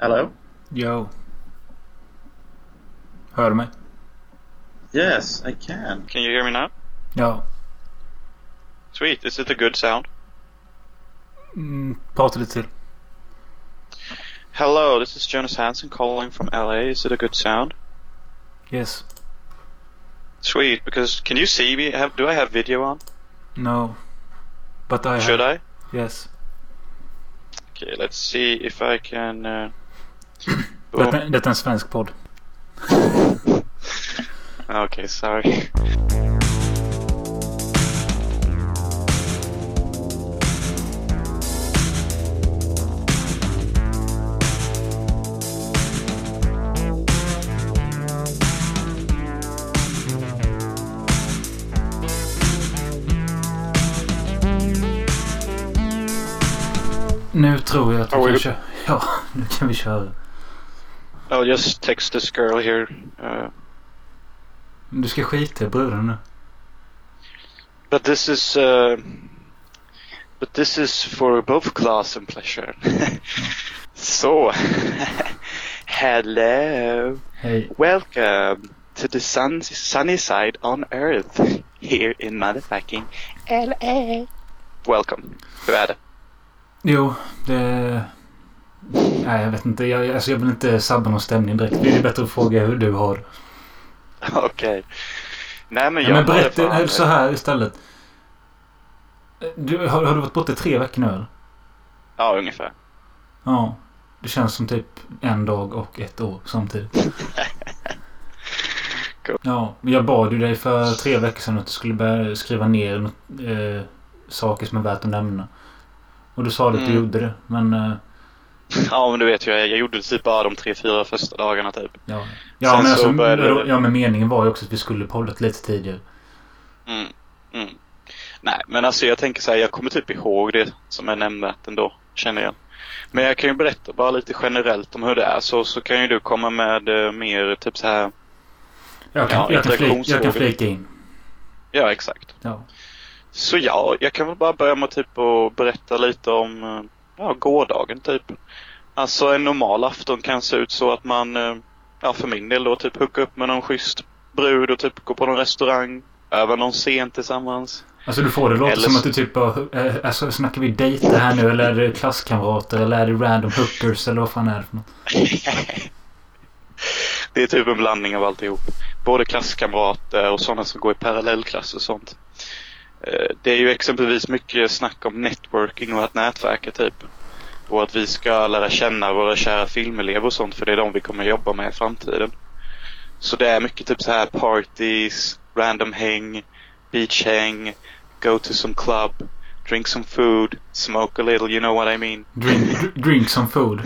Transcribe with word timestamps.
Hello? 0.00 0.32
Yo. 0.72 1.08
Hör 3.32 3.50
du 3.50 3.56
mig? 3.56 3.68
Yes, 4.92 5.42
I 5.44 5.52
can. 5.52 6.06
Can 6.08 6.22
you 6.22 6.30
hear 6.30 6.44
me 6.44 6.50
now? 6.50 6.70
No. 7.14 7.42
Sweet. 8.92 9.24
Is 9.24 9.38
it 9.38 9.50
a 9.50 9.54
good 9.54 9.76
sound? 9.76 10.08
Mm, 11.54 11.96
prata 12.14 12.38
lite 12.38 12.50
till. 12.52 12.64
Hello, 14.52 14.98
this 14.98 15.16
is 15.16 15.26
Jonas 15.26 15.56
Hansen 15.56 15.90
calling 15.90 16.30
from 16.30 16.48
LA. 16.50 16.88
Is 16.90 17.04
it 17.04 17.12
a 17.12 17.16
good 17.16 17.34
sound? 17.34 17.74
Yes. 18.70 19.04
Sweet, 20.40 20.82
because 20.84 21.20
can 21.20 21.36
you 21.36 21.46
see 21.46 21.76
me? 21.76 21.90
Have, 21.90 22.16
do 22.16 22.26
I 22.26 22.32
have 22.32 22.50
video 22.50 22.82
on? 22.82 23.00
No. 23.54 23.96
But 24.88 25.04
I 25.04 25.18
Should 25.18 25.40
have. 25.40 25.60
I? 25.92 25.96
Yes. 25.96 26.28
Okay, 27.70 27.94
let's 27.98 28.16
see 28.16 28.54
if 28.54 28.80
I 28.80 28.96
can... 28.96 29.44
Uh... 29.44 29.70
Detta, 30.90 31.24
detta 31.24 31.46
är 31.46 31.50
en 31.50 31.54
svensk 31.54 31.90
podd. 31.90 32.10
Okay, 34.84 35.08
sorry. 35.08 35.68
Nu 57.32 57.58
tror 57.58 57.94
jag 57.94 58.02
att 58.02 58.12
vi 58.12 58.30
kan 58.30 58.38
köra. 58.38 58.54
Ja, 58.86 59.02
nu 59.32 59.44
kan 59.58 59.68
vi 59.68 59.74
köra. 59.74 60.08
I'll 61.30 61.44
just 61.44 61.80
text 61.82 62.12
this 62.12 62.30
girl 62.30 62.58
here. 62.58 62.88
Uh, 63.18 63.48
Du 64.90 65.08
ska 65.08 65.24
skita 65.24 65.64
i 65.64 65.68
bruden 65.68 66.06
nu. 66.06 66.16
but 67.90 68.04
this 68.04 68.28
is... 68.28 68.56
Uh, 68.56 68.96
but 70.40 70.52
this 70.54 70.78
is 70.78 71.04
for 71.04 71.42
both 71.42 71.74
class 71.74 72.16
and 72.16 72.26
pleasure. 72.28 72.74
so, 73.94 74.50
hello. 75.86 77.20
Hej. 77.42 77.68
Welcome 77.78 78.74
to 78.94 79.08
the 79.08 79.20
sun, 79.20 79.62
sunny 79.62 80.16
side 80.16 80.58
on 80.62 80.84
earth 80.92 81.62
here 81.80 82.14
in 82.18 82.38
motherfucking 82.38 83.04
LA. 83.50 84.26
Welcome. 84.86 85.36
Hur 85.66 85.74
är 85.74 85.86
det? 85.86 85.96
Jo, 86.82 87.14
det... 87.46 88.04
Nej, 89.24 89.44
jag 89.44 89.50
vet 89.50 89.66
inte. 89.66 89.84
Jag, 89.86 90.10
alltså, 90.10 90.30
jag 90.30 90.38
vill 90.38 90.48
inte 90.48 90.80
sabba 90.80 91.10
någon 91.10 91.20
stämning 91.20 91.56
direkt. 91.56 91.76
Det 91.82 91.96
är 91.98 92.02
bättre 92.02 92.22
att 92.22 92.30
fråga 92.30 92.66
hur 92.66 92.76
du 92.76 92.92
har. 92.92 93.18
Okej. 94.34 94.82
Nej 95.68 95.90
men 95.90 96.02
Ja, 96.02 96.08
jag 96.08 96.16
men 96.16 96.28
har 96.28 96.34
det 96.42 96.56
berätta 96.56 96.88
så 96.88 97.04
här 97.04 97.32
istället. 97.32 97.78
Du, 99.56 99.78
har, 99.78 100.04
har 100.04 100.14
du 100.14 100.20
varit 100.20 100.32
borta 100.32 100.52
i 100.52 100.54
tre 100.54 100.78
veckor 100.78 101.00
nu 101.02 101.08
eller? 101.08 101.26
Ja, 102.16 102.36
ungefär. 102.38 102.72
Ja. 103.44 103.74
Det 104.20 104.28
känns 104.28 104.54
som 104.54 104.66
typ 104.66 104.86
en 105.20 105.44
dag 105.44 105.74
och 105.74 106.00
ett 106.00 106.20
år 106.20 106.40
samtidigt. 106.44 107.08
Cool. 109.26 109.36
Ja, 109.42 109.74
men 109.80 109.92
jag 109.92 110.04
bad 110.04 110.32
ju 110.32 110.38
dig 110.38 110.54
för 110.56 110.84
tre 110.92 111.18
veckor 111.18 111.40
sedan 111.40 111.58
att 111.58 111.66
du 111.66 111.72
skulle 111.72 111.94
börja 111.94 112.36
skriva 112.36 112.68
ner 112.68 112.98
något, 112.98 113.14
eh, 113.40 113.82
saker 114.28 114.66
som 114.66 114.78
är 114.78 114.82
värt 114.82 114.98
att 114.98 115.04
nämna. 115.04 115.48
Och 116.34 116.44
du 116.44 116.50
sa 116.50 116.68
att 116.68 116.74
du 116.76 116.84
Mm. 116.84 116.96
gjorde 116.96 117.20
det. 117.20 117.34
Men 117.46 117.74
eh, 117.74 117.92
Ja 118.90 119.10
men 119.10 119.20
du 119.20 119.26
vet 119.26 119.46
ju, 119.46 119.50
jag, 119.50 119.68
jag 119.68 119.78
gjorde 119.78 119.98
det 119.98 120.02
typ 120.02 120.22
bara 120.22 120.42
de 120.42 120.56
tre, 120.56 120.74
fyra 120.74 121.04
första 121.04 121.36
dagarna 121.36 121.72
typ. 121.72 121.90
ja. 122.04 122.26
Ja, 122.58 122.70
Sen 122.70 122.76
men, 122.82 122.86
så 122.86 122.90
alltså, 122.92 123.12
började 123.12 123.64
ja 123.68 123.80
men 123.80 123.92
meningen 123.92 124.28
var 124.28 124.44
ju 124.44 124.50
också 124.50 124.64
att 124.64 124.72
vi 124.72 124.76
skulle 124.76 125.06
poddat 125.06 125.40
lite 125.40 125.62
tidigare. 125.62 125.98
Mm. 126.86 127.06
Mm. 127.52 127.68
Nej 128.40 128.60
men 128.68 128.84
alltså 128.84 129.06
jag 129.06 129.18
tänker 129.18 129.42
så 129.42 129.50
här, 129.50 129.58
jag 129.58 129.70
kommer 129.70 129.90
typ 129.90 130.10
ihåg 130.10 130.52
det 130.52 130.72
som 130.88 131.08
är 131.08 131.16
nämnvärt 131.16 131.68
ändå, 131.68 131.92
känner 132.14 132.42
jag. 132.42 132.54
Men 133.10 133.24
jag 133.24 133.36
kan 133.36 133.50
ju 133.50 133.56
berätta 133.56 133.92
bara 133.92 134.10
lite 134.10 134.34
generellt 134.42 134.94
om 134.94 135.02
hur 135.02 135.14
det 135.14 135.24
är 135.24 135.40
så, 135.40 135.64
så 135.64 135.80
kan 135.80 136.00
ju 136.02 136.08
du 136.08 136.20
komma 136.20 136.50
med 136.50 136.88
eh, 136.88 137.12
mer 137.12 137.54
typ 137.54 137.76
så 137.78 137.86
här. 137.86 138.10
Jag 139.12 139.28
kan, 139.28 139.38
Ja, 139.38 139.52
jag 139.52 139.62
kan, 139.62 139.72
flika, 139.72 140.02
jag 140.06 140.22
kan 140.22 140.32
flika 140.32 140.64
in. 140.66 140.86
Ja 141.72 141.92
exakt. 141.92 142.34
Ja. 142.40 142.62
Så 143.30 143.58
ja, 143.58 143.96
jag 144.00 144.12
kan 144.12 144.26
väl 144.26 144.36
bara 144.36 144.52
börja 144.52 144.74
med 144.74 144.90
typ 144.90 145.18
att 145.18 145.56
berätta 145.56 145.96
lite 145.96 146.30
om 146.30 146.62
eh, 146.64 146.82
ja, 147.20 147.34
gårdagen 147.38 148.00
typ. 148.00 148.32
Alltså 148.94 149.34
en 149.34 149.44
normal 149.44 149.84
afton 149.84 150.22
kan 150.22 150.42
se 150.42 150.56
ut 150.56 150.70
så 150.70 150.92
att 150.92 151.04
man, 151.04 151.36
eh, 151.36 151.56
ja 152.00 152.12
för 152.12 152.28
min 152.28 152.48
del 152.48 152.64
då, 152.64 152.76
typ 152.76 152.96
hookar 152.96 153.22
upp 153.22 153.36
med 153.36 153.48
någon 153.48 153.62
schysst 153.62 154.04
brud 154.32 154.70
och 154.70 154.78
typ 154.78 155.04
går 155.04 155.14
på 155.14 155.26
någon 155.26 155.36
restaurang, 155.36 156.02
över 156.30 156.56
någon 156.56 156.72
scen 156.72 157.10
tillsammans. 157.10 157.84
Alltså 158.04 158.22
du 158.22 158.30
får 158.30 158.50
det 158.50 158.56
låta 158.56 158.72
Eller 158.72 158.82
som 158.82 158.96
att 158.96 159.02
du 159.02 159.12
typ 159.12 159.34
bara, 159.34 159.54
eh, 159.72 159.94
alltså 160.04 160.30
snackar 160.30 160.60
vi 160.60 160.70
dejter 160.70 161.18
här 161.18 161.34
nu 161.34 161.50
eller 161.50 161.64
är 161.70 161.74
det 161.74 161.92
klasskamrater 161.92 162.80
eller 162.80 162.98
är 162.98 163.06
det 163.06 163.12
random 163.12 163.50
hookers 163.56 164.08
eller 164.08 164.20
vad 164.20 164.30
fan 164.30 164.48
är 164.48 164.58
det 164.58 164.64
för 164.70 164.76
något? 164.76 164.86
det 167.32 167.42
är 167.42 167.46
typ 167.46 167.66
en 167.66 167.76
blandning 167.76 168.16
av 168.16 168.24
alltihop. 168.24 168.60
Både 169.04 169.24
klasskamrater 169.24 170.30
och 170.30 170.40
sådana 170.40 170.64
som 170.64 170.80
går 170.80 170.92
i 170.92 170.94
parallellklass 170.94 171.74
och 171.74 171.82
sånt. 171.82 172.16
Eh, 173.00 173.26
Det 173.42 173.50
är 173.50 173.56
ju 173.56 173.70
exempelvis 173.70 174.28
mycket 174.28 174.70
snack 174.70 175.06
om 175.06 175.22
networking 175.22 175.94
och 175.94 176.04
att 176.04 176.14
nätverka 176.14 176.70
typ. 176.70 176.94
Och 177.68 177.82
att 177.82 177.96
vi 177.96 178.06
ska 178.06 178.46
lära 178.46 178.70
känna 178.70 179.12
våra 179.12 179.36
kära 179.36 179.66
filmelever 179.66 180.26
och 180.26 180.32
sånt 180.32 180.54
för 180.54 180.66
det 180.66 180.72
är 180.72 180.76
de 180.76 180.92
vi 180.92 181.00
kommer 181.00 181.24
jobba 181.24 181.52
med 181.52 181.68
i 181.68 181.72
framtiden. 181.72 182.30
Så 183.18 183.36
det 183.36 183.48
är 183.50 183.60
mycket 183.60 183.86
typ 183.86 184.02
så 184.02 184.12
här 184.12 184.26
parties, 184.26 185.38
random 185.56 185.92
häng, 185.92 186.42
beach 186.90 187.24
häng, 187.24 187.74
go 188.20 188.38
to 188.38 188.54
some 188.54 188.74
club, 188.74 189.28
drink 189.68 189.88
some 189.88 190.04
food, 190.04 190.56
smoke 190.72 191.22
a 191.22 191.24
little, 191.24 191.50
you 191.50 191.60
know 191.60 191.74
what 191.74 191.94
I 191.94 191.98
mean. 191.98 192.24
Drink, 192.34 192.80
dr- 192.80 192.92
drink 193.02 193.28
some 193.28 193.48
food. 193.48 193.80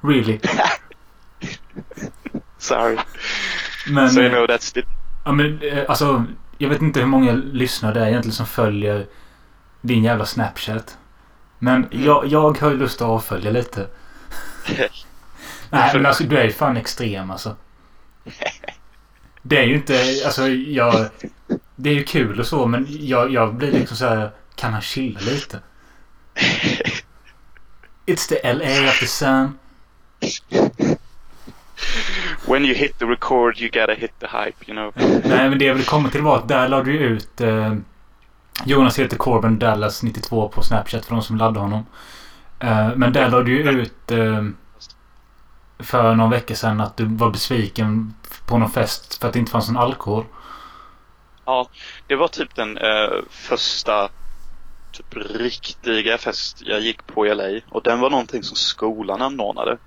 Really? 0.00 0.40
Sorry. 2.58 2.98
Men, 3.90 4.10
so 4.10 4.20
you 4.20 4.26
eh, 4.26 4.32
know 4.32 4.46
that's 4.46 4.72
the... 4.72 4.82
ja, 5.24 5.32
men 5.32 5.62
eh, 5.62 5.84
alltså, 5.88 6.24
jag 6.58 6.68
vet 6.68 6.82
inte 6.82 7.00
hur 7.00 7.06
många 7.06 7.32
lyssnare 7.32 7.94
det 7.94 8.00
är 8.00 8.06
egentligen 8.08 8.34
som 8.34 8.46
följer 8.46 9.06
din 9.80 10.04
jävla 10.04 10.26
Snapchat. 10.26 10.98
Men 11.58 11.84
Mm. 11.84 12.04
jag, 12.04 12.26
jag 12.26 12.58
har 12.58 12.70
ju 12.70 12.76
lust 12.76 13.00
att 13.02 13.08
avfölja 13.08 13.50
lite. 13.50 13.86
Nej 15.70 15.90
men 15.94 16.06
alltså 16.06 16.24
du 16.24 16.38
är 16.38 16.44
ju 16.44 16.52
fan 16.52 16.76
extrem 16.76 17.30
alltså. 17.30 17.56
Det 19.42 19.58
är 19.58 19.62
ju 19.62 19.74
inte, 19.74 20.22
alltså 20.24 20.48
jag... 20.48 21.08
Det 21.76 21.90
är 21.90 21.94
ju 21.94 22.04
kul 22.04 22.40
och 22.40 22.46
så 22.46 22.66
men 22.66 22.86
jag, 22.88 23.32
jag 23.32 23.54
blir 23.54 23.72
liksom 23.72 23.96
så 23.96 24.06
här. 24.06 24.30
Kan 24.54 24.72
han 24.72 24.82
chilla 24.82 25.20
lite? 25.20 25.60
It's 28.06 28.28
the 28.28 28.52
LA 28.52 28.90
the 29.00 29.06
sun. 29.06 29.58
When 32.48 32.64
you 32.64 32.74
hit 32.74 32.98
the 32.98 33.04
record 33.04 33.58
you 33.58 33.70
gotta 33.70 33.94
hit 33.94 34.12
the 34.18 34.26
hype, 34.26 34.64
you 34.66 34.74
know. 34.74 34.92
Nej 35.24 35.48
men 35.48 35.58
det 35.58 35.64
jag 35.64 35.74
vill 35.74 35.84
komma 35.84 36.08
till 36.08 36.22
var 36.22 36.36
att 36.36 36.48
där 36.48 36.68
la 36.68 36.82
du 36.82 36.98
ut 36.98 37.40
eh, 37.40 37.74
Jonas 38.64 38.98
heter 38.98 39.16
Corbin 39.16 39.58
Dallas 39.58 40.02
92 40.02 40.48
på 40.48 40.62
Snapchat 40.62 41.06
för 41.06 41.14
de 41.14 41.22
som 41.22 41.36
laddar 41.36 41.60
honom. 41.60 41.86
Eh, 42.60 42.90
men 42.96 43.12
där 43.12 43.30
la 43.30 43.42
du 43.42 43.56
ju 43.56 43.70
ut 43.70 44.10
eh, 44.10 44.44
för 45.78 46.14
någon 46.14 46.30
vecka 46.30 46.54
sedan 46.54 46.80
att 46.80 46.96
du 46.96 47.04
var 47.04 47.30
besviken 47.30 48.14
på 48.46 48.58
någon 48.58 48.70
fest 48.70 49.20
för 49.20 49.26
att 49.26 49.32
det 49.32 49.38
inte 49.38 49.52
fanns 49.52 49.68
någon 49.68 49.82
alkohol. 49.82 50.24
Ja, 51.44 51.68
det 52.06 52.16
var 52.16 52.28
typ 52.28 52.54
den 52.54 52.78
eh, 52.78 53.10
första 53.30 54.08
typ 54.92 55.16
riktiga 55.16 56.18
fest 56.18 56.62
jag 56.62 56.80
gick 56.80 57.06
på 57.06 57.26
i 57.26 57.34
LA 57.34 57.60
och 57.68 57.82
den 57.82 58.00
var 58.00 58.10
någonting 58.10 58.42
som 58.42 58.56
skolan 58.56 59.22
anordnade. 59.22 59.78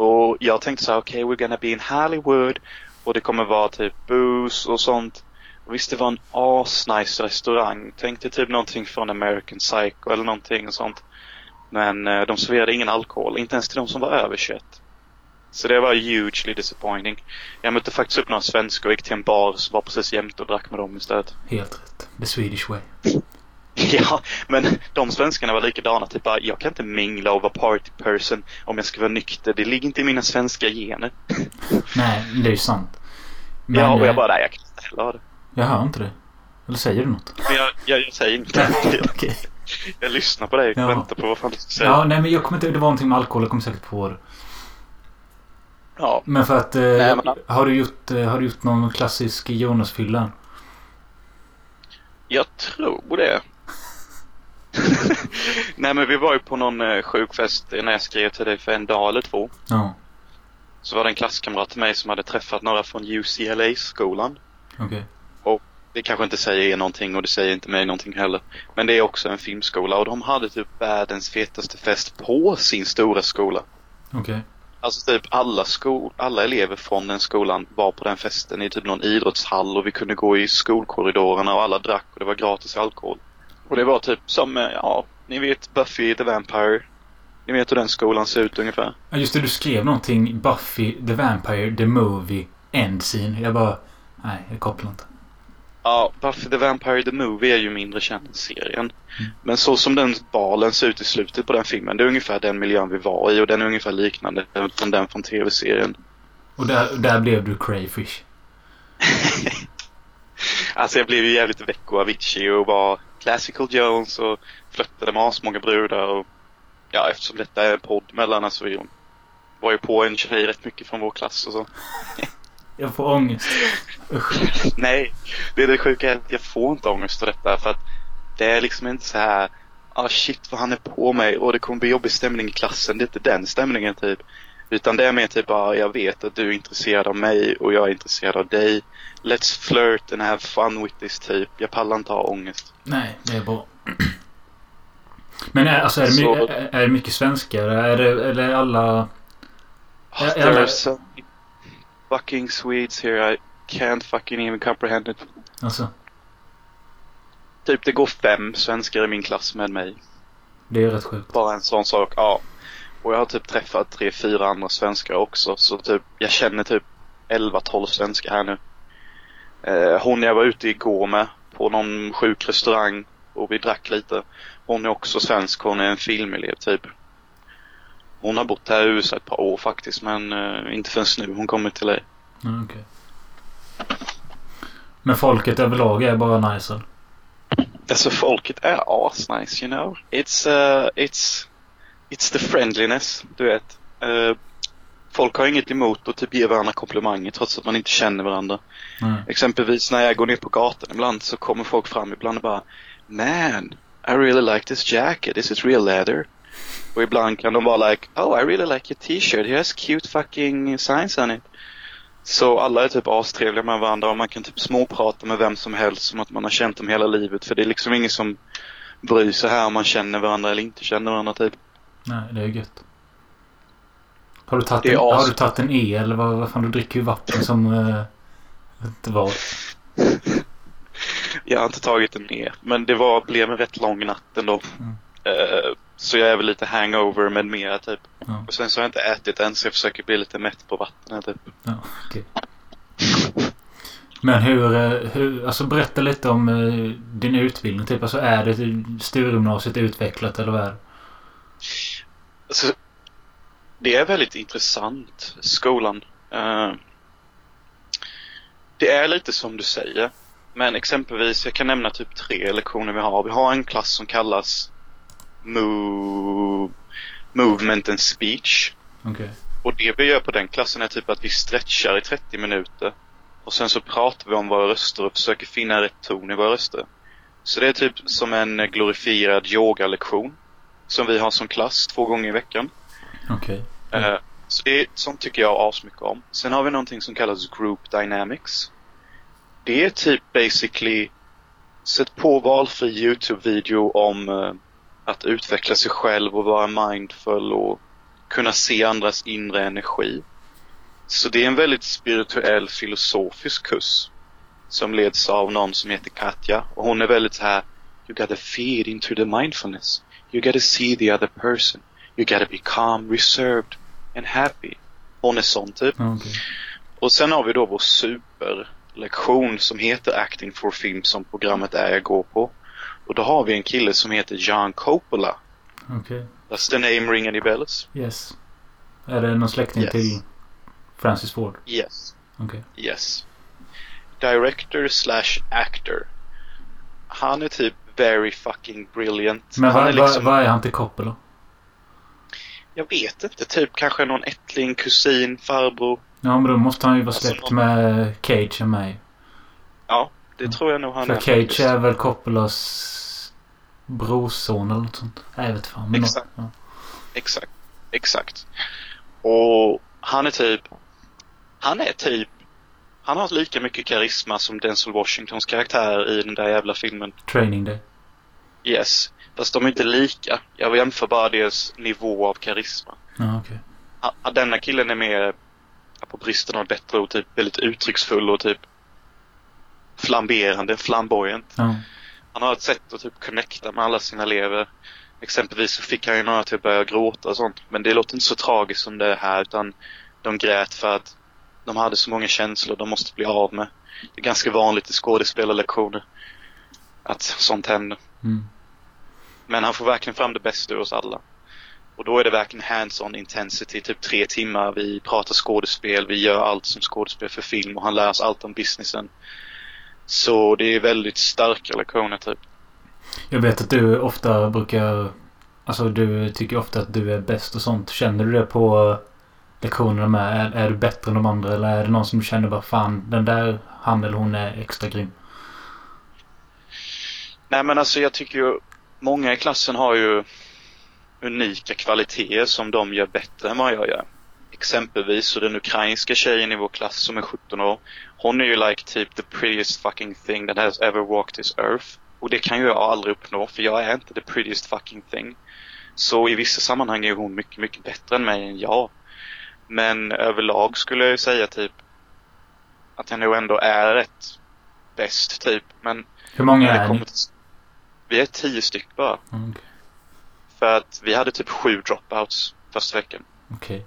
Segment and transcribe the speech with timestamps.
[0.00, 2.58] Och jag tänkte så här, okej, we're gonna be in Hollywood
[3.04, 5.24] och det kommer vara typ booze och sånt.
[5.66, 7.92] Och visst, det var en asnice restaurang.
[7.96, 11.02] Tänkte typ någonting från American Psycho eller någonting och sånt.
[11.70, 14.62] Men eh, de serverade ingen alkohol, inte ens till de som var över 21.
[15.50, 17.24] Så det var hugely disappointing.
[17.62, 20.42] Jag mötte faktiskt upp några svenskar och gick till en bar som var precis jämte
[20.42, 21.34] och drack med dem istället.
[21.48, 22.08] Helt rätt.
[22.20, 22.80] The Swedish way.
[23.92, 26.06] Ja, men de svenskarna var likadana.
[26.06, 29.52] Typ bara, jag kan inte mingla och vara party person om jag ska vara nykter.
[29.56, 31.10] Det ligger inte i mina svenska gener.
[31.96, 33.00] Nej, det är ju sant.
[33.66, 35.20] Men, ja, och eh, jag bara, nej jag kan inte heller ha det.
[35.54, 36.10] Jag hör inte det.
[36.68, 37.34] Eller säger du något?
[37.48, 38.38] Men jag, jag, jag säger
[38.92, 39.36] Jag, okej.
[40.00, 40.86] jag lyssnar på dig och Ja.
[40.86, 41.90] väntar på vad fan du ska säga.
[41.90, 42.66] Ja, nej men jag kommer inte...
[42.70, 43.42] Det var någonting med alkohol.
[43.42, 44.16] Jag kommer säkert på det.
[45.98, 46.22] Ja.
[46.24, 46.76] Men för att...
[46.76, 50.30] Eh, Nej, men- har, du gjort, eh, har du gjort någon klassisk Jonas-fylla?
[52.28, 53.40] Jag tror det.
[55.76, 58.72] Nej men vi var ju på någon eh, sjukfest när jag skrev till dig för
[58.72, 59.50] en dag eller två.
[59.68, 59.94] Ja.
[60.82, 64.38] Så var det en klasskamrat till mig som hade träffat några från UCLA-skolan.
[64.78, 65.04] Okej.
[65.92, 68.40] Det kanske inte säger er någonting och det säger inte mig någonting heller.
[68.74, 72.86] Men det är också en filmskola och de hade typ världens fetaste fest på sin
[72.86, 73.62] stora skola.
[74.12, 74.40] Okej.
[74.80, 78.84] Alltså typ alla, skol alla elever från den skolan var på den festen i typ
[78.84, 82.76] någon idrottshall och vi kunde gå i skolkorridorerna och alla drack och det var gratis
[82.76, 83.18] alkohol.
[83.70, 86.82] Och det var typ som, eh, ja, ni vet Buffy the Vampire.
[87.46, 88.94] Ni vet hur den skolan ser ut ungefär.
[89.10, 89.40] Ja, just det.
[89.40, 90.40] Du skrev någonting.
[90.40, 93.40] Buffy the Vampire the Movie End Scene.
[93.40, 93.78] Jag bara...
[94.24, 95.04] Nej, jag kopplar inte.
[95.82, 98.92] Ja, Buffy the Vampire the Movie är ju mindre känd än serien.
[99.18, 99.30] Mm.
[99.42, 102.40] Men så som den balen ser ut i slutet på den filmen, det är ungefär
[102.40, 104.44] den miljön vi var i och den är ungefär liknande
[104.74, 105.96] från den från tv-serien.
[106.56, 108.22] Och där, där blev du Crayfish.
[110.74, 114.40] Alltså jag blev ju jävligt väck och Avicii och var Classical Jones och
[114.70, 116.26] flörtade med asmånga brudar och
[116.90, 118.78] ja, eftersom detta är en podd mellan alltså vi
[119.60, 121.66] var ju på en tjej rätt mycket från vår klass och så.
[122.76, 123.48] Jag får ångest.
[124.76, 125.14] Nej,
[125.54, 127.80] det är det sjuka att jag får inte ångest av detta för att
[128.38, 129.48] det är liksom inte så här
[129.92, 132.98] ah shit vad han är på mig och det kommer bli jobbig stämning i klassen.
[132.98, 134.22] Det är inte den stämningen typ.
[134.70, 137.72] Utan det är mer typ ah, jag vet att du är intresserad av mig och
[137.72, 138.82] jag är intresserad av dig.
[139.22, 141.48] Let's flirt and have fun with this typ.
[141.56, 142.74] Jag pallar inte ha ångest.
[142.84, 143.66] Nej, det är bra.
[145.52, 147.68] Men är, alltså, är, det, Så- är, är det mycket svenskar?
[147.68, 149.02] Är det, eller är alla...
[149.02, 149.06] Oh,
[150.12, 150.60] Ja, there jävlar.
[150.60, 150.98] are so
[152.08, 153.36] fucking Swedes here I
[153.68, 155.16] can't fucking even comprehend it.
[155.62, 155.88] Alltså,
[157.64, 159.94] Typ det går fem svenskar i min klass med mig.
[160.68, 161.32] det är rätt sjukt.
[161.32, 162.40] Bara en sån sak, ja.
[163.02, 165.56] Och jag har typ träffat tre, fyra andra svenskar också.
[165.56, 166.82] Så typ, jag känner typ
[167.28, 168.58] 11-12 svenskar här nu.
[169.62, 171.26] Eh, hon jag var ute igår med
[171.56, 173.04] på någon sjuk restaurang
[173.34, 174.22] och vi drack lite.
[174.66, 176.86] Hon är också svensk, hon är en filmelev typ.
[178.20, 181.34] Hon har bott här i USA ett par år faktiskt men eh, inte förrän nu
[181.34, 182.04] hon kommer till dig.
[182.40, 182.84] Ja, okej.
[185.02, 186.80] Men folket överlag är bara nice?
[187.90, 189.98] Alltså folket är asnice you know.
[190.10, 191.46] It's, uh, it's,
[192.10, 193.78] it's the friendliness, du vet.
[194.02, 194.36] Uh,
[195.12, 198.58] folk har inget emot att typ ge varandra komplimanger trots att man inte känner varandra.
[199.00, 199.22] Nej.
[199.28, 202.62] Exempelvis när jag går ner på gatan ibland så kommer folk fram ibland och bara
[203.06, 203.74] Man,
[204.08, 206.26] I really like this jacket, this is real leather.
[206.94, 210.08] Och ibland kan de vara like Oh I really like your t-shirt, it has cute
[210.08, 211.42] fucking signs on it.
[212.22, 215.74] Så alla är typ astrevliga med varandra och man kan typ småprata med vem som
[215.74, 217.44] helst som att man har känt dem hela livet.
[217.44, 218.36] För det är liksom ingen som
[219.00, 221.52] bryr sig här om man känner varandra eller inte känner varandra typ.
[222.04, 222.84] Nej, det är gött.
[224.46, 226.62] Har du tagit en, har du tagit en E eller vad, vad fan?
[226.62, 227.74] Du dricker ju vatten som...
[227.74, 228.02] Eh,
[228.84, 229.30] inte var.
[231.44, 234.60] Jag har inte tagit den ner, men det var, blev en rätt lång natt ändå.
[234.78, 234.96] Mm.
[235.24, 238.00] Eh, så jag är väl lite hangover med mera typ.
[238.26, 240.68] Ja, Och sen så har jag inte ätit än så jag försöker bli lite mätt
[240.68, 241.36] på vatten här, typ.
[241.62, 241.74] ja
[242.06, 242.24] okej.
[244.22, 245.46] Men hur, eh, hur...
[245.46, 247.86] Alltså berätta lite om eh, din utbildning.
[247.86, 250.76] Typ, alltså är det Sturegymnasiet utvecklat eller vad är det?
[252.50, 252.72] Alltså,
[253.78, 256.04] det är väldigt intressant, skolan.
[256.30, 256.72] Eh,
[258.76, 260.10] det är lite som du säger.
[260.54, 263.22] Men exempelvis, jag kan nämna typ tre lektioner vi har.
[263.22, 264.72] Vi har en klass som kallas
[265.42, 266.72] Move,
[267.32, 268.72] Movement and Speech.
[269.04, 269.30] Okej.
[269.64, 272.94] Och det vi gör på den klassen är typ att vi stretchar i 30 minuter.
[273.44, 276.50] Och sen så pratar vi om våra röster och försöker finna rätt ton i våra
[276.50, 276.86] röster.
[277.42, 280.36] Så det är typ som en glorifierad yogalektion.
[280.90, 282.70] Som vi har som klass två gånger i veckan.
[283.30, 283.62] Okej.
[283.90, 284.16] Eh,
[284.48, 286.22] så det, sånt tycker jag asmycket om.
[286.30, 288.72] Sen har vi någonting som kallas Group Dynamics.
[289.64, 291.08] Det är typ basically
[291.84, 294.52] Sätt på valfri Youtube-video om eh,
[295.04, 297.80] att utveckla sig själv och vara mindful och
[298.28, 300.22] kunna se andras inre energi.
[301.06, 304.10] Så det är en väldigt spirituell filosofisk kurs
[304.68, 307.62] som leds av någon som heter Katja och hon är väldigt så här
[308.08, 310.02] You gotta feed into the mindfulness.
[310.32, 311.80] You gotta see the other person.
[312.16, 313.76] You gotta be calm, reserved
[314.16, 314.74] and happy.
[315.20, 315.94] Hon är sån typ.
[316.00, 316.32] Okej.
[316.98, 321.92] Och sen har vi då vår superlektion som heter Acting for Film som programmet är
[321.92, 322.50] jag går på.
[323.06, 325.36] Och då har vi en kille som heter John Coppola.
[326.00, 326.26] Okej.
[326.48, 327.88] Does the name ring any bells?
[327.94, 328.34] Yes.
[329.06, 329.92] Är det någon släkting Yes.
[329.92, 330.20] till
[330.98, 331.56] Francis Ford?
[331.66, 332.14] Yes.
[332.36, 332.62] Okej.
[332.76, 333.26] Yes.
[334.20, 336.06] Director slash actor.
[337.08, 339.58] Han är typ very fucking brilliant.
[339.58, 341.16] Men vad är liksom, vad är han till Coppola?
[342.74, 343.44] Jag vet inte.
[343.44, 346.00] Typ kanske någon ättling, kusin, farbror.
[346.20, 349.00] Ja, men då måste han ju vara Alltså, släkt någon- med Cage och mig.
[349.86, 350.52] Ja, det Mm.
[350.52, 351.60] tror jag nog han För är Cage faktiskt.
[351.60, 353.32] är väl Coppolas
[353.86, 355.24] brorson eller något sånt.
[355.34, 355.94] Jag vet fan.
[355.94, 356.26] Exakt.
[356.34, 356.50] Ja.
[357.14, 357.50] Exakt.
[357.90, 358.46] Exakt.
[359.22, 360.60] Och han är typ...
[361.60, 362.28] Han är typ...
[363.02, 367.12] Han har lika mycket karisma som Denzel Washingtons karaktär i den där jävla filmen.
[367.32, 367.78] Training Day.
[368.64, 369.12] Yes.
[369.36, 370.40] Fast de är inte lika.
[370.56, 372.94] Jag jämför bara deras nivå av karisma.
[374.00, 375.34] Ha- ha- Denna killen är mer,
[376.08, 378.58] på bristen av bättre ord, typ väldigt uttrycksfull och typ
[379.96, 381.54] flamberande, flamboyant.
[381.56, 381.74] Ja.
[382.32, 384.68] Han har ett sätt att typ connecta med alla sina elever.
[385.20, 387.62] Exempelvis så fick han ju några till att börja gråta och sånt.
[387.68, 389.72] Men det låter inte så tragiskt som det är här utan
[390.22, 391.16] de grät för att
[391.64, 393.68] de hade så många känslor de måste bli av med.
[394.14, 396.04] Det är ganska vanligt i skådespelarlektioner
[397.02, 397.98] att sånt händer.
[398.24, 398.44] Mm.
[399.46, 401.20] Men han får verkligen fram det bästa ur oss alla.
[401.96, 404.72] Och då är det verkligen hands-on intensity, typ tre timmar.
[404.72, 408.44] Vi pratar skådespel, vi gör allt som skådespel för film och han lär oss allt
[408.44, 409.08] om businessen.
[410.06, 412.38] Så det är väldigt starka lektioner typ.
[413.28, 415.08] Jag vet att du ofta brukar...
[415.64, 417.90] Alltså du tycker ofta att du är bäst och sånt.
[417.90, 418.96] Känner du det på
[419.60, 420.40] lektionerna med?
[420.40, 421.54] Är, är du bättre än de andra?
[421.54, 424.60] Eller är det någon som du känner bara fan den där han eller hon är
[424.60, 425.10] extra grym?
[427.50, 428.58] Nej men alltså jag tycker ju
[429.00, 430.24] många i klassen har ju
[431.22, 434.04] unika kvaliteter som de gör bättre än vad jag gör.
[434.52, 437.80] Exempelvis så den ukrainska tjejen i vår klass som är 17 år.
[438.16, 441.86] Hon är ju like typ the prettiest fucking thing that has ever walked this earth.
[442.20, 445.34] Och det kan ju jag aldrig uppnå för jag är inte the prettiest fucking thing.
[445.94, 448.90] Så i vissa sammanhang är hon mycket, mycket bättre än mig än jag.
[449.68, 451.72] Men överlag skulle jag ju säga typ
[452.96, 454.24] att jag nog ändå är rätt
[454.96, 455.64] bäst typ.
[455.82, 456.04] Men
[456.34, 456.98] Hur många är ni?
[456.98, 457.14] till...
[458.10, 459.18] Vi är tio styck bara.
[459.32, 459.54] Mm.
[460.58, 463.24] För att vi hade typ sju dropouts första veckan.
[463.54, 463.86] Okej.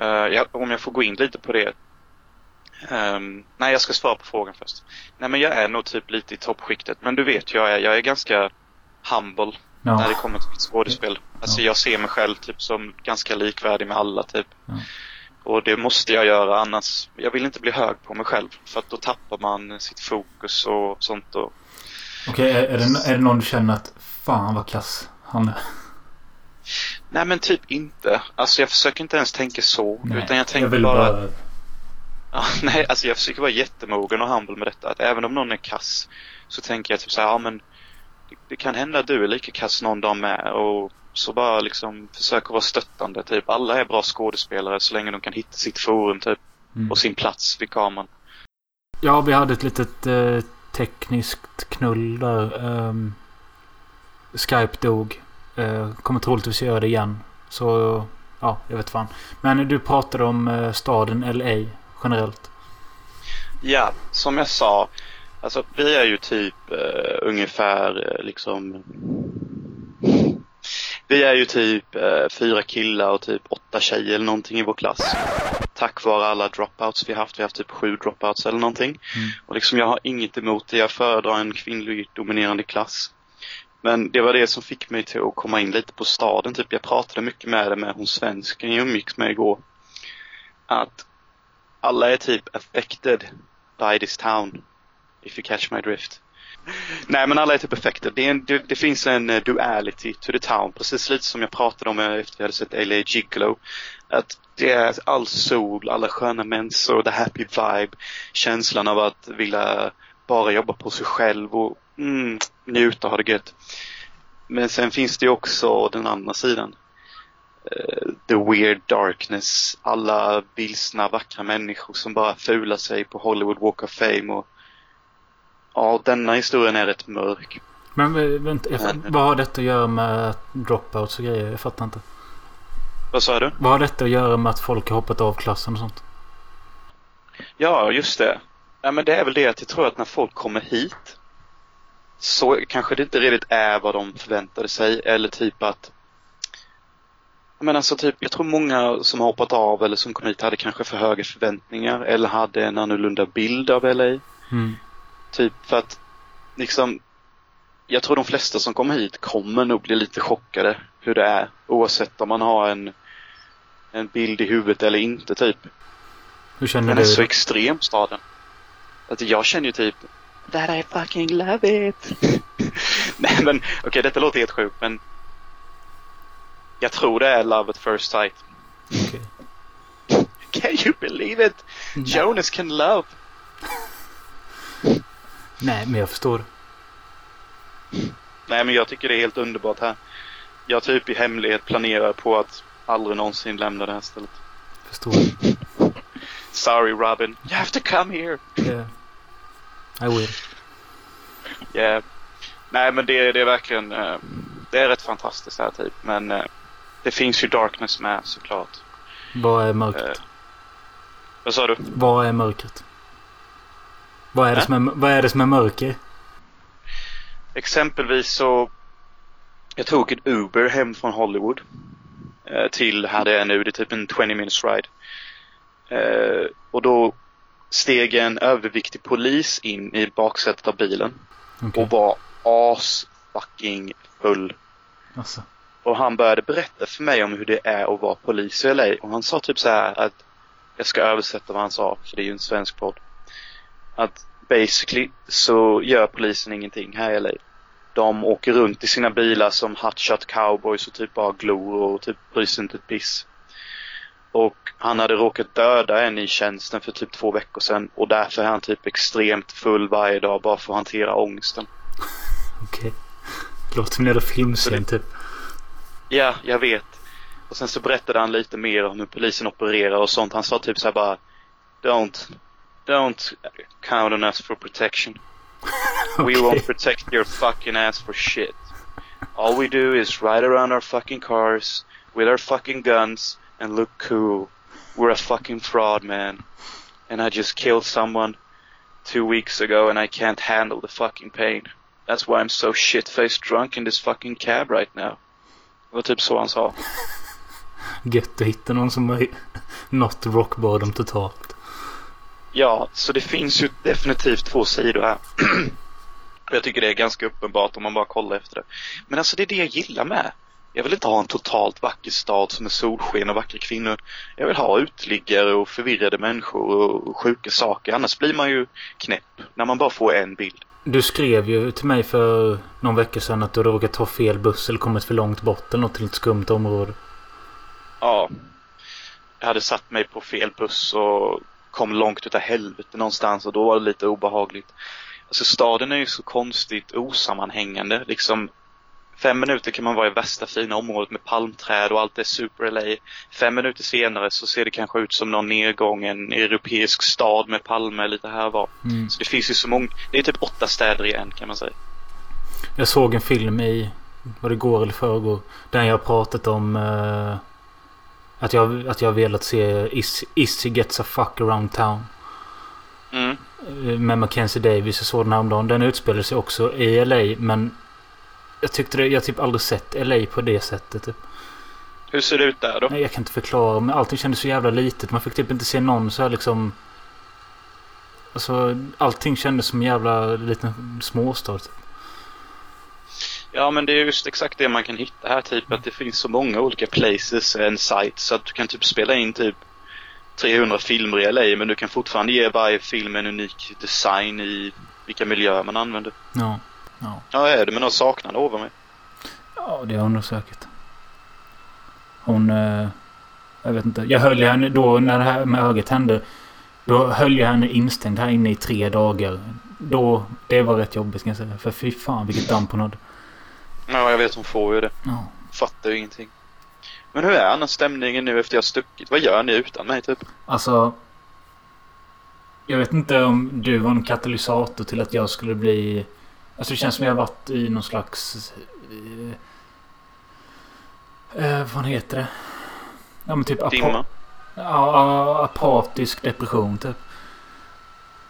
[0.00, 1.72] Eh, ja, om jag får gå in lite på det.
[2.88, 4.82] Ehm, nej, jag ska svara på frågan först.
[5.18, 6.98] Nej, men jag är nog typ lite i toppskiktet.
[7.00, 7.78] Men du vet jag är.
[7.78, 8.50] Jag är ganska
[9.10, 10.18] humble när det Ja.
[10.18, 11.18] kommer till skådespel.
[11.40, 11.66] Alltså Ja.
[11.66, 14.46] jag ser mig själv typ som ganska likvärdig med alla typ.
[14.66, 14.74] Ja.
[15.44, 17.08] Och det måste jag göra annars.
[17.16, 18.48] Jag vill inte bli hög på mig själv.
[18.64, 21.34] För att då tappar man sitt fokus och sånt.
[21.34, 21.52] Och...
[22.28, 25.58] Okej, är, är, det, är det någon du känner att fan vad kass han är?
[27.10, 28.22] Nej men typ inte.
[28.34, 30.00] Alltså jag försöker inte ens tänka så.
[30.14, 31.12] utan jag tänker vill bara...
[31.12, 31.28] bara...
[32.32, 34.90] Ja, nej, alltså jag försöker vara jättemogen och humble med detta.
[34.90, 36.08] Att även om någon är kass
[36.48, 37.58] så tänker jag typ så här, ja men
[38.30, 41.60] det, det kan hända att du är lika kass någon dag med och så bara
[41.60, 43.22] liksom försöka vara stöttande.
[43.22, 46.38] Typ alla är bra skådespelare så länge de kan hitta sitt forum typ
[46.76, 46.90] Mm.
[46.90, 48.06] och sin plats vid kameran.
[49.00, 50.38] Ja, vi hade ett litet eh,
[50.76, 52.64] tekniskt knull där.
[52.64, 53.14] Um,
[54.34, 55.22] Skype dog.
[55.58, 57.18] Uh, kommer troligtvis göra det igen.
[57.48, 58.04] Så,
[58.40, 59.06] ja, jag vet fan.
[59.40, 61.70] Men du pratade om eh, staden LA
[62.04, 62.50] generellt.
[63.62, 64.88] Ja, som jag sa.
[65.40, 68.82] Alltså vi är ju typ eh, ungefär eh, liksom
[71.08, 74.74] vi är ju typ eh, fyra killar och typ åtta tjejer eller någonting i vår
[74.74, 75.16] klass.
[75.74, 77.38] Tack vare alla dropouts vi har haft.
[77.38, 79.00] Vi har haft typ sju dropouts eller någonting.
[79.16, 79.28] Mm.
[79.46, 80.76] Och liksom jag har inget emot det.
[80.76, 83.10] Jag föredrar en kvinnlig dominerande klass.
[83.82, 86.54] Men det var det som fick mig till att komma in lite på staden.
[86.54, 89.58] Typ jag pratade mycket med det med hon svensken jag umgicks med igår.
[90.66, 91.06] Att
[91.80, 93.24] alla är typ affected
[93.78, 94.62] by this town.
[95.22, 96.20] If you catch my drift.
[97.06, 98.12] Nej men alla är typ effekter.
[98.14, 100.72] Det, en, det, det finns en eh, duality to the town.
[100.72, 103.58] Precis lite som jag pratade om eh, efter jag hade sett LA Gigolo.
[104.08, 107.96] Att det är all sol, alla sköna människor, the happy vibe.
[108.32, 109.90] Känslan av att vilja
[110.26, 113.54] bara jobba på sig själv och mm, njuta och ha det gött.
[114.48, 116.76] Men sen finns det ju också den andra sidan.
[117.70, 119.78] Eh, the weird darkness.
[119.82, 124.46] Alla vilsna vackra människor som bara fular sig på Hollywood Walk of Fame och
[125.76, 127.60] Ja, denna historien är rätt mörk.
[127.94, 131.50] Men vänta, jag, vad har detta att göra med dropouts och grejer?
[131.50, 131.98] Jag fattar inte.
[133.12, 133.50] Vad sa du?
[133.58, 136.02] Vad har detta att göra med att folk har hoppat av klassen och sånt?
[137.56, 138.38] Ja, just det.
[138.82, 141.18] Ja, men det är väl det att jag tror att när folk kommer hit
[142.18, 145.90] så kanske det inte riktigt är vad de förväntade sig eller typ att
[147.58, 150.56] men alltså typ, jag tror många som har hoppat av eller som kom hit hade
[150.56, 154.04] kanske för höga förväntningar eller hade en annorlunda bild av LA.
[154.52, 154.76] Mm.
[155.36, 155.98] Typ för att
[156.54, 157.00] liksom
[157.86, 161.50] jag tror de flesta som kommer hit kommer nog bli lite chockade hur det är
[161.66, 162.92] oavsett om man har en
[163.92, 165.56] en bild i huvudet eller inte typ.
[166.58, 167.02] Hur känner Den du?
[167.02, 168.18] är så extrem staden.
[169.08, 169.94] Att jag känner ju typ
[170.52, 172.12] That I fucking love it.
[173.16, 175.00] Nej men okej detta låter helt sjukt men
[176.80, 178.34] Jag tror det är Love at first sight.
[178.90, 179.20] Okej.
[180.50, 181.64] Can you believe it?
[181.94, 183.02] Jonas can love.
[185.58, 186.44] Nej, men jag förstår.
[188.46, 189.94] Nej men jag tycker det är helt underbart här.
[190.66, 194.30] Jag typ i hemlighet planerar på att aldrig någonsin lämna det här stället.
[194.84, 195.14] Förstår.
[196.52, 197.36] Sorry Robin.
[197.50, 198.38] You have to come here.
[198.56, 198.86] Yeah.
[200.00, 200.28] I will.
[201.74, 202.02] Yeah.
[202.70, 204.16] Nej men det, det är verkligen, eh,
[204.70, 205.92] det är rätt fantastiskt här typ.
[206.02, 206.44] Men eh,
[207.02, 208.80] det finns ju darkness med såklart.
[209.34, 210.18] Vad är mörkret?
[210.18, 210.24] Eh,
[211.42, 211.76] vad sa du?
[211.78, 212.84] Vad är mörkret?
[214.36, 215.94] Vad är, det som är, vad är det som är mörker?
[217.54, 218.70] Exempelvis så
[219.76, 221.60] jag tog ett Uber hem från Hollywood
[222.44, 224.88] eh, till här det är nu, det är typ en 20 minutes ride.
[225.88, 227.14] Eh, och då
[227.70, 231.14] steg en överviktig polis in i baksätet av bilen
[231.62, 231.82] Okej.
[231.82, 234.54] och var as fucking full.
[235.14, 235.42] Alltså.
[235.82, 238.94] Och han började berätta för mig om hur det är att vara polis i LA
[239.02, 240.24] och han sa typ så att
[240.76, 242.94] jag ska översätta vad han sa för det är ju en svensk podd.
[243.96, 247.30] Att basically så gör polisen ingenting här i LA.
[247.94, 252.16] De åker runt i sina bilar som hotshot cowboys och typ bara glor och typ
[252.34, 253.26] bryr sig inte ett piss.
[254.32, 258.42] Och han hade råkat döda en i tjänsten för typ två veckor sedan och därför
[258.42, 261.66] är han typ extremt full varje dag bara för att hantera ångesten.
[262.62, 262.92] Okej.
[263.76, 265.02] Låter som en jävla filmscen typ.
[266.08, 266.84] Ja, jag vet.
[267.48, 270.32] Och sen så berättade han lite mer om hur polisen opererar och sånt.
[270.32, 271.16] Han sa typ så här bara
[271.82, 272.32] Don't,
[272.86, 273.32] don't
[273.82, 275.18] count on us for protection.
[276.18, 278.54] We won't protect your fucking ass for shit.
[279.36, 283.90] All we do is ride around our fucking cars with our fucking guns and look
[283.98, 284.48] cool.
[284.96, 286.42] We're a fucking fraud, man.
[287.10, 288.36] And I just killed someone
[289.04, 291.62] two weeks ago and I can't handle the fucking pain.
[292.06, 295.18] That's why I'm so shit-faced drunk in this fucking cab right now.
[295.90, 296.74] Det var typ så han sa.
[298.02, 299.26] Gött att hitta någon som
[299.90, 301.55] nått rock bottom totalt.
[302.58, 305.18] Ja, så det finns ju definitivt två sidor här.
[306.52, 308.62] jag tycker det är ganska uppenbart om man bara kollar efter det.
[309.08, 310.32] Men alltså det är det jag gillar med.
[310.72, 313.96] Jag vill inte ha en totalt vacker stad som är solsken och vackra kvinnor.
[314.36, 317.92] Jag vill ha uteliggare och förvirrade människor och sjuka saker.
[317.92, 318.66] Annars blir man ju
[318.98, 320.64] knäpp när man bara får en bild.
[320.84, 324.68] Du skrev ju till mig för någon vecka sedan att du råkat ta fel buss
[324.68, 326.92] eller kommit för långt bort eller något till ett skumt område.
[328.00, 328.28] Ja.
[329.38, 331.40] Jag hade satt mig på fel buss och
[331.76, 334.74] kom långt utav helvete någonstans och då var det lite obehagligt.
[335.26, 338.04] Alltså staden är ju så konstigt osammanhängande.
[338.06, 338.48] Liksom
[339.16, 342.70] fem minuter kan man vara i värsta fina området med palmträd och allt är super
[342.70, 342.96] LA.
[343.30, 348.08] Fem minuter senare så ser det kanske ut som någon nedgången europeisk stad med palmer
[348.08, 348.68] lite här var.
[348.84, 349.10] Mm.
[349.10, 351.56] Så det finns ju så många, det är typ åtta städer i en kan man
[351.56, 351.72] säga.
[352.76, 353.90] Jag såg en film i,
[354.40, 355.40] vad det går eller förrgår.
[355.70, 357.36] Där jag pratat om eh,
[358.38, 362.06] att, jag, att jag velat se Is, Issy Gets a Fuck Around Town.
[363.12, 363.36] Mm.
[363.68, 365.06] eh, Med Mackenzie Davis.
[365.06, 365.68] Såg den häromdagen.
[365.68, 367.36] Den utspelar sig också i LA.
[367.38, 367.70] Men
[368.60, 371.02] jag tyckte det, jag typ aldrig sett LA på det sättet.
[371.02, 371.16] Typ.
[372.10, 372.88] Hur ser det ut där då?
[372.90, 373.80] Nej, jag kan inte förklara.
[373.80, 375.10] Men allting kändes så jävla litet.
[375.10, 376.72] Man fick typ inte se någon så här liksom...
[378.32, 381.58] Alltså allting kändes som en jävla liten småstad.
[381.58, 381.72] Typ.
[383.56, 386.18] Ja men det är just exakt det man kan hitta här typ att det finns
[386.18, 389.56] så många olika places and sites så att du kan typ spela in typ
[390.36, 394.72] 300 filmer i LA men du kan fortfarande ge varje film en unik design i
[395.06, 396.12] vilka miljöer man använder.
[396.32, 396.58] Ja.
[396.98, 397.20] Ja.
[397.30, 398.70] Ja, är det med någon saknad över mig?
[399.56, 400.64] Ja, det har hon säkert.
[402.20, 402.50] Hon...
[402.50, 402.88] Eh,
[403.62, 404.04] jag vet inte.
[404.08, 406.20] Jag höll henne då när det här med ögat hände.
[406.84, 409.40] Då höll jag henne instängd här inne i tre dagar.
[409.78, 410.26] Då...
[410.46, 411.58] Det var rätt jobbigt kan jag säga.
[411.58, 412.96] För fy fan vilket damp hon hade.
[413.86, 414.90] Ja, jag vet hon får ju det.
[415.02, 415.24] Ja.
[415.52, 416.28] Fattar ju ingenting.
[417.12, 419.10] Men hur är annars stämningen nu efter jag stuckit?
[419.10, 420.24] Vad gör ni utan mig typ?
[420.46, 420.92] Alltså...
[422.66, 426.06] Jag vet inte om du var en katalysator till att jag skulle bli...
[426.56, 428.52] Alltså det känns som jag har varit i någon slags...
[431.34, 432.26] Eh, eh, vad heter det?
[433.24, 433.70] Ja men typ...
[433.70, 434.04] Dimma?
[434.54, 436.96] Ja, apatisk depression typ.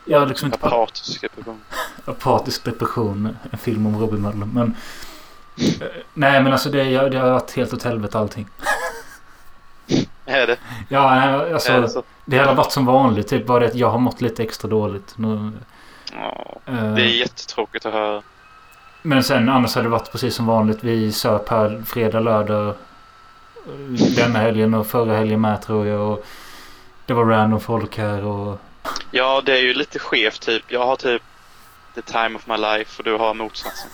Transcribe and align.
Jag 0.04 0.18
har 0.18 0.26
liksom 0.26 0.46
inte... 0.46 0.66
Apatisk 0.66 1.20
depression? 1.20 1.60
Apatisk 2.04 2.64
depression. 2.64 3.36
En 3.50 3.58
film 3.58 3.86
om 3.86 3.98
Robin 3.98 4.22
Möller. 4.22 4.46
Men... 4.46 4.76
eh, 5.58 5.86
Nej 6.14 6.42
men 6.42 6.52
alltså 6.52 6.70
det, 6.70 7.08
det 7.08 7.18
har 7.18 7.30
varit 7.30 7.56
helt 7.56 7.72
åt 7.72 7.82
helvete 7.82 8.18
allting. 8.18 8.46
Är 10.26 10.46
det? 10.46 10.56
Ja, 10.88 11.14
nej, 11.14 11.28
är 11.28 11.38
det 11.46 11.52
alltså. 11.54 11.88
så? 11.88 12.02
Det 12.24 12.38
har 12.38 12.54
varit 12.54 12.72
som 12.72 12.86
vanligt. 12.86 13.28
Typ 13.28 13.46
bara 13.46 13.60
det 13.60 13.66
att 13.66 13.74
jag 13.74 13.90
har 13.90 13.98
mått 13.98 14.20
lite 14.20 14.42
extra 14.42 14.68
dåligt. 14.68 15.18
Nu, 15.18 15.52
Ja, 16.12 16.60
eh, 16.66 16.94
det 16.94 17.02
är 17.02 17.06
jättetråkigt 17.18 17.86
att 17.86 17.92
höra. 17.92 18.22
Men 19.02 19.24
sen 19.24 19.48
annars 19.48 19.74
hade 19.74 19.86
det 19.86 19.90
varit 19.90 20.12
precis 20.12 20.34
som 20.34 20.46
vanligt. 20.46 20.78
Vi 20.84 21.12
söp 21.12 21.48
här 21.48 21.82
fredag, 21.86 22.20
lördag. 22.20 22.68
eh, 22.68 22.74
Denna 24.16 24.38
helgen 24.38 24.74
och 24.74 24.86
förra 24.86 25.16
helgen 25.16 25.40
med 25.40 25.62
tror 25.62 25.86
jag. 25.86 26.00
Och 26.12 26.24
det 27.06 27.14
var 27.14 27.24
random 27.24 27.60
folk 27.60 27.98
här 27.98 28.24
och... 28.24 28.58
Ja, 29.10 29.42
det 29.44 29.52
är 29.58 29.62
ju 29.62 29.74
lite 29.74 29.98
skevt 29.98 30.40
typ. 30.40 30.62
Jag 30.68 30.86
har 30.86 30.96
typ 30.96 31.22
the 31.94 32.02
time 32.02 32.34
of 32.36 32.46
my 32.46 32.56
life 32.56 32.98
och 32.98 33.04
du 33.04 33.16
har 33.16 33.34
motsatsen. 33.34 33.90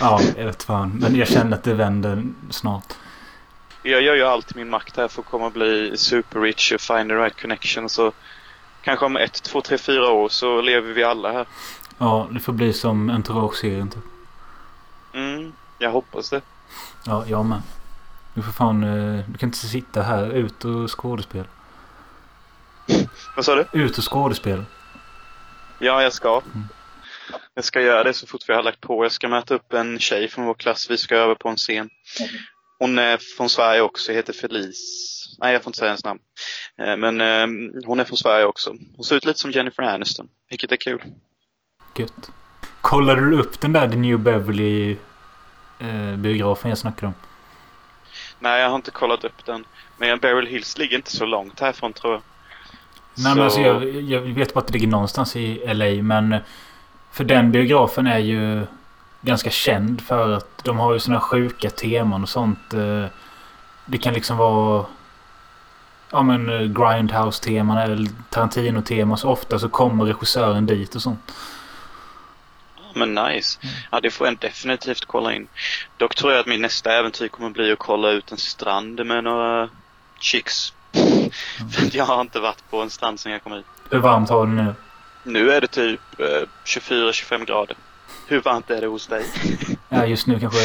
Ja, 0.00 0.20
jag 0.36 0.44
vet 0.44 0.62
fan. 0.62 0.98
Men 1.00 1.16
jag 1.16 1.28
känner 1.28 1.56
att 1.56 1.64
det 1.64 1.74
vänder 1.74 2.24
snart. 2.50 2.94
Jag 3.82 4.02
gör 4.02 4.14
ju 4.14 4.22
allt 4.24 4.52
i 4.52 4.58
min 4.58 4.70
makt 4.70 4.96
här 4.96 5.08
för 5.08 5.22
att 5.22 5.28
komma 5.28 5.46
och 5.46 5.52
bli 5.52 5.96
super 5.96 6.40
rich 6.40 6.72
och 6.72 6.80
find 6.80 7.08
the 7.10 7.14
right 7.14 7.40
connection. 7.40 7.88
Så 7.88 8.12
kanske 8.82 9.04
om 9.06 9.16
ett, 9.16 9.42
två, 9.42 9.60
tre, 9.60 9.78
fyra 9.78 10.10
år 10.10 10.28
så 10.28 10.60
lever 10.60 10.92
vi 10.92 11.04
alla 11.04 11.32
här. 11.32 11.46
Ja, 11.98 12.28
det 12.30 12.40
får 12.40 12.52
bli 12.52 12.72
som 12.72 13.10
Entourage-serien 13.10 13.88
typ. 13.90 14.02
Mm, 15.14 15.52
jag 15.78 15.90
hoppas 15.90 16.30
det. 16.30 16.40
Ja, 17.04 17.24
jag 17.26 17.44
med. 17.44 17.62
Du 18.34 18.42
får 18.42 18.52
fan... 18.52 18.84
eh, 18.84 19.24
Du 19.28 19.38
kan 19.38 19.48
inte 19.48 19.58
sitta 19.58 20.02
här. 20.02 20.30
Ut 20.30 20.64
och 20.64 20.90
skådespel. 21.00 21.44
Vad 23.36 23.44
sa 23.44 23.54
du? 23.54 23.66
Ut 23.72 23.98
och 23.98 24.12
skådespel. 24.12 24.64
Ja, 25.78 26.02
jag 26.02 26.12
ska. 26.12 26.40
Mm. 26.54 26.68
Jag 27.56 27.64
ska 27.64 27.80
göra 27.80 28.04
det 28.04 28.14
så 28.14 28.26
fort 28.26 28.48
vi 28.48 28.54
har 28.54 28.62
lagt 28.62 28.80
på. 28.80 29.04
Jag 29.04 29.12
ska 29.12 29.28
möta 29.28 29.54
upp 29.54 29.72
en 29.72 29.98
tjej 29.98 30.28
från 30.28 30.44
vår 30.44 30.54
klass. 30.54 30.90
Vi 30.90 30.98
ska 30.98 31.16
över 31.16 31.34
på 31.34 31.48
en 31.48 31.56
scen. 31.56 31.90
Hon 32.78 32.98
är 32.98 33.16
från 33.36 33.48
Sverige 33.48 33.80
också, 33.80 34.12
heter 34.12 34.32
Felice. 34.32 35.36
Nej, 35.38 35.52
jag 35.52 35.62
får 35.62 35.70
inte 35.70 35.78
säga 35.78 35.88
hennes 35.88 36.04
namn. 36.04 36.20
Eh, 36.78 36.96
Men 36.96 37.20
eh, 37.20 37.46
hon 37.86 38.00
är 38.00 38.04
från 38.04 38.16
Sverige 38.16 38.44
också. 38.44 38.74
Hon 38.96 39.04
ser 39.04 39.16
ut 39.16 39.24
lite 39.24 39.38
som 39.38 39.50
Jennifer 39.50 39.82
Aniston, 39.82 40.28
vilket 40.50 40.72
är 40.72 40.76
kul. 40.76 41.02
Gött. 41.96 42.30
Kollade 42.80 43.30
du 43.30 43.38
upp 43.38 43.60
den 43.60 43.72
där 43.72 43.88
The 43.88 43.96
New 43.96 44.18
Beverly 44.18 44.96
eh, 45.78 46.16
biografen 46.16 46.68
jag 46.68 46.78
snackade 46.78 47.06
om? 47.06 47.14
Nej, 48.38 48.62
jag 48.62 48.68
har 48.68 48.76
inte 48.76 48.90
kollat 48.90 49.24
upp 49.24 49.44
den. 49.44 49.64
Men 49.98 50.18
Beryl 50.18 50.46
Hills 50.46 50.78
ligger 50.78 50.96
inte 50.96 51.10
så 51.10 51.26
långt 51.26 51.60
härifrån 51.60 51.92
tror 51.92 52.12
jag. 52.12 52.22
Nej 53.18 53.34
men 53.34 53.44
alltså 53.44 53.60
jag, 53.60 53.84
jag 54.00 54.20
vet 54.20 54.54
bara 54.54 54.60
att 54.60 54.66
det 54.66 54.72
ligger 54.72 54.86
någonstans 54.86 55.36
i 55.36 55.74
LA 55.74 56.02
men 56.02 56.36
För 57.16 57.24
den 57.24 57.52
biografen 57.52 58.06
är 58.06 58.18
ju 58.18 58.66
Ganska 59.20 59.50
känd 59.50 60.00
för 60.00 60.32
att 60.32 60.64
de 60.64 60.78
har 60.78 60.92
ju 60.92 60.98
såna 61.00 61.20
sjuka 61.20 61.70
teman 61.70 62.22
och 62.22 62.28
sånt. 62.28 62.74
eh, 62.74 63.04
Det 63.84 63.98
kan 63.98 64.14
liksom 64.14 64.36
vara 64.36 64.86
Ja 66.10 66.22
men 66.22 66.48
eh, 66.48 66.60
Grindhouse-teman 66.60 67.78
eller 67.78 68.08
Tarantino-teman. 68.30 69.18
Så 69.18 69.28
ofta 69.28 69.58
så 69.58 69.68
kommer 69.68 70.04
regissören 70.04 70.66
dit 70.66 70.94
och 70.94 71.02
sånt. 71.02 71.32
Men 72.94 73.14
nice. 73.14 73.58
Mm. 73.62 73.74
Ja, 73.90 74.00
det 74.00 74.10
får 74.10 74.26
jag 74.26 74.38
definitivt 74.38 75.04
kolla 75.04 75.34
in. 75.34 75.48
Dock 75.96 76.14
tror 76.14 76.32
jag 76.32 76.40
att 76.40 76.46
min 76.46 76.62
nästa 76.62 76.92
äventyr 76.92 77.28
kommer 77.28 77.50
bli 77.50 77.72
att 77.72 77.78
kolla 77.78 78.10
ut 78.10 78.32
en 78.32 78.38
strand 78.38 79.06
med 79.06 79.24
några 79.24 79.68
chicks. 80.20 80.72
Mm. 80.92 81.30
För 81.72 81.96
jag 81.96 82.04
har 82.04 82.20
inte 82.20 82.40
varit 82.40 82.70
på 82.70 82.82
en 82.82 82.90
strand 82.90 83.20
sedan 83.20 83.32
jag 83.32 83.42
kom 83.42 83.52
hit. 83.52 83.66
Hur 83.90 83.98
varmt 83.98 84.28
har 84.28 84.46
du 84.46 84.52
nu? 84.52 84.74
Nu 85.26 85.52
är 85.52 85.60
det 85.60 85.66
typ 85.66 86.00
eh, 86.18 86.48
24-25 86.64 87.44
grader. 87.44 87.76
Hur 88.26 88.40
varmt 88.40 88.70
är 88.70 88.80
det 88.80 88.86
hos 88.86 89.06
dig? 89.06 89.24
Ja, 89.88 90.06
just 90.06 90.26
nu 90.26 90.40
kanske 90.40 90.58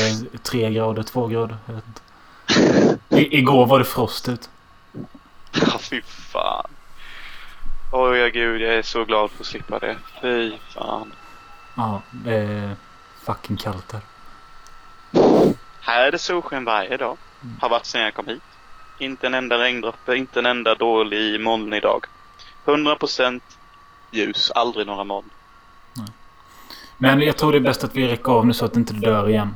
tre 0.43 0.71
grader, 0.71 1.03
två 1.03 1.27
grader. 1.27 1.57
Jag 1.65 1.73
vet 1.73 1.83
inte. 1.87 2.01
I, 3.21 3.37
igår 3.37 3.65
var 3.65 3.79
det 3.79 3.85
frost 3.85 4.29
ut. 4.29 4.49
Ja, 5.51 5.77
fy 5.79 6.01
fan. 6.01 6.69
Oj, 7.91 8.17
ja, 8.17 8.27
gud, 8.27 8.61
jag 8.61 8.73
är 8.75 8.81
så 8.81 9.05
glad 9.05 9.31
för 9.31 9.43
att 9.43 9.47
slippa 9.47 9.79
det. 9.79 9.97
Fy 10.21 10.51
fan. 10.73 11.13
Ja, 11.75 12.01
det 12.11 12.35
är 12.35 12.75
fucking 13.23 13.57
kallt 13.57 13.89
där. 13.89 14.01
Här 15.81 16.07
är 16.07 16.11
det 16.11 16.19
solsken 16.19 16.65
varje 16.65 16.97
dag. 16.97 17.17
Har 17.61 17.69
varit 17.69 17.85
sedan 17.85 18.01
jag 18.01 18.13
kom 18.13 18.27
hit. 18.27 18.43
Inte 18.99 19.27
en 19.27 19.33
enda 19.33 19.57
regndroppe, 19.57 20.15
inte 20.15 20.39
en 20.39 20.45
enda 20.45 20.75
dålig 20.75 21.41
molnig 21.41 21.81
dag. 21.81 22.05
100% 22.65 23.41
ljus, 24.11 24.51
aldrig 24.55 24.87
några 24.87 25.03
moln. 25.03 25.29
Men 26.97 27.21
jag 27.21 27.37
tror 27.37 27.51
det 27.51 27.57
är 27.57 27.59
bäst 27.59 27.83
att 27.83 27.95
vi 27.95 28.07
räcker 28.07 28.31
av 28.31 28.45
nu 28.45 28.53
så 28.53 28.65
att 28.65 28.73
det 28.73 28.79
inte 28.79 28.93
dör 28.93 29.29
igen. 29.29 29.55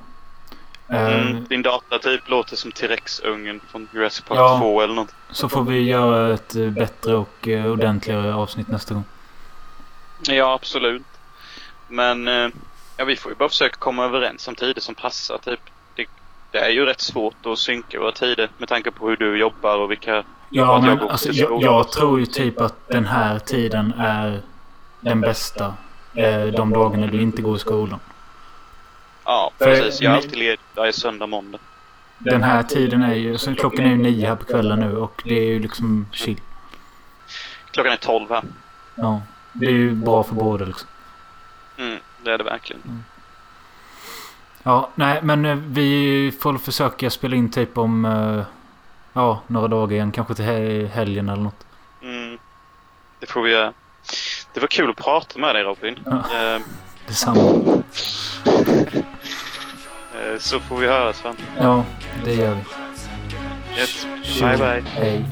Mm, 0.87 1.45
din 1.49 1.61
data 1.61 1.99
typ 1.99 2.29
låter 2.29 2.55
som 2.55 2.71
T-Rex-ungen 2.71 3.61
från 3.71 3.87
Jurassic 3.93 4.25
Park 4.25 4.39
Ja. 4.39 4.59
2 4.59 4.81
eller 4.81 4.93
något. 4.93 5.15
Så 5.31 5.49
får 5.49 5.63
vi 5.63 5.79
göra 5.79 6.33
ett 6.33 6.55
eh, 6.55 6.69
bättre 6.69 7.15
och 7.15 7.47
eh, 7.47 7.71
ordentligare 7.71 8.33
avsnitt 8.33 8.67
nästa 8.67 8.93
gång. 8.93 9.03
Ja, 10.21 10.53
absolut. 10.53 11.05
Men 11.87 12.27
eh, 12.27 12.49
ja, 12.97 13.05
vi 13.05 13.15
får 13.15 13.31
ju 13.31 13.35
bara 13.35 13.49
försöka 13.49 13.75
komma 13.75 14.05
överens 14.05 14.47
om 14.47 14.55
tider 14.55 14.81
som 14.81 14.95
passar. 14.95 15.37
Typ. 15.37 15.59
Det, 15.95 16.05
det 16.51 16.59
är 16.59 16.69
ju 16.69 16.85
rätt 16.85 17.01
svårt 17.01 17.45
att 17.45 17.59
synka 17.59 17.99
våra 17.99 18.11
tider 18.11 18.49
med 18.57 18.69
tanke 18.69 18.91
på 18.91 19.09
hur 19.09 19.17
du 19.17 19.37
jobbar 19.37 19.77
och 19.77 19.91
vilka... 19.91 20.23
Ja, 20.49 20.73
jag 20.73 20.84
men 20.84 20.97
går 20.97 21.10
alltså, 21.12 21.31
jag, 21.31 21.62
jag 21.62 21.91
tror 21.91 22.19
ju 22.19 22.25
typ 22.25 22.62
att 22.62 22.88
den 22.88 23.05
här 23.05 23.39
tiden 23.39 23.93
är 23.97 24.41
den 25.01 25.21
bästa. 25.21 25.73
Eh, 26.13 26.43
de 26.45 26.73
dagarna 26.73 27.08
du 27.08 27.21
inte 27.21 27.41
går 27.41 27.55
i 27.55 27.60
skolan. 27.60 27.99
Ja, 29.25 29.51
precis. 29.58 30.01
Jag 30.01 30.12
är 30.13 30.17
alltid 30.17 30.38
ledig 30.38 30.60
varje 30.75 30.93
söndag, 30.93 31.27
måndag. 31.27 31.60
Den 32.17 32.43
här 32.43 32.63
tiden 32.63 33.03
är 33.03 33.13
ju... 33.15 33.38
Så 33.38 33.55
klockan 33.55 33.86
är 33.86 33.89
ju 33.89 33.97
nio 33.97 34.27
här 34.27 34.36
på 34.36 34.45
kvällen 34.45 34.79
nu 34.79 34.97
och 34.97 35.21
det 35.25 35.39
är 35.39 35.45
ju 35.45 35.60
liksom 35.60 36.08
chill. 36.12 36.41
Klockan 37.71 37.91
är 37.93 37.97
12 37.97 38.29
här. 38.29 38.43
Ja. 38.95 39.21
Det 39.53 39.65
är 39.65 39.71
ju 39.71 39.91
bra 39.91 40.23
för 40.23 40.36
båda 40.36 40.65
liksom. 40.65 40.88
Mm, 41.77 41.99
det 42.23 42.31
är 42.31 42.38
det 42.38 42.43
verkligen. 42.43 43.03
Ja, 44.63 44.89
nej 44.95 45.19
men 45.23 45.45
eh, 45.45 45.55
vi 45.55 46.31
får 46.41 46.58
försöka 46.58 47.10
spela 47.10 47.36
in 47.36 47.51
typ 47.51 47.77
om... 47.77 48.05
eh, 48.05 48.43
Ja, 49.15 49.41
några 49.47 49.67
dagar 49.67 49.91
igen. 49.95 50.12
Kanske 50.12 50.36
till 50.36 50.45
he- 50.45 50.88
helgen 50.88 51.30
eller 51.30 51.43
något. 51.43 51.65
Mm, 52.01 52.38
det 53.19 53.25
får 53.30 53.41
vi 53.41 53.51
göra. 53.51 53.73
Det 54.54 54.60
var 54.60 54.67
kul 54.67 54.89
att 54.89 54.95
prata 54.95 55.39
med 55.39 55.56
dig 55.56 55.63
Robin. 55.63 55.99
Ja. 56.06 56.12
Eh, 56.56 56.62
Detsamma. 57.08 57.41
eh, 60.15 60.39
så 60.39 60.60
får 60.60 60.78
vi 60.78 60.88
höras 60.88 61.23
va? 61.23 61.34
Ja, 61.60 61.84
det 62.25 62.34
gör 62.34 62.56
vi. 62.56 62.62
Yes. 63.80 64.08
Bye 64.41 64.58
bye. 64.58 64.84
Hej. 64.86 65.25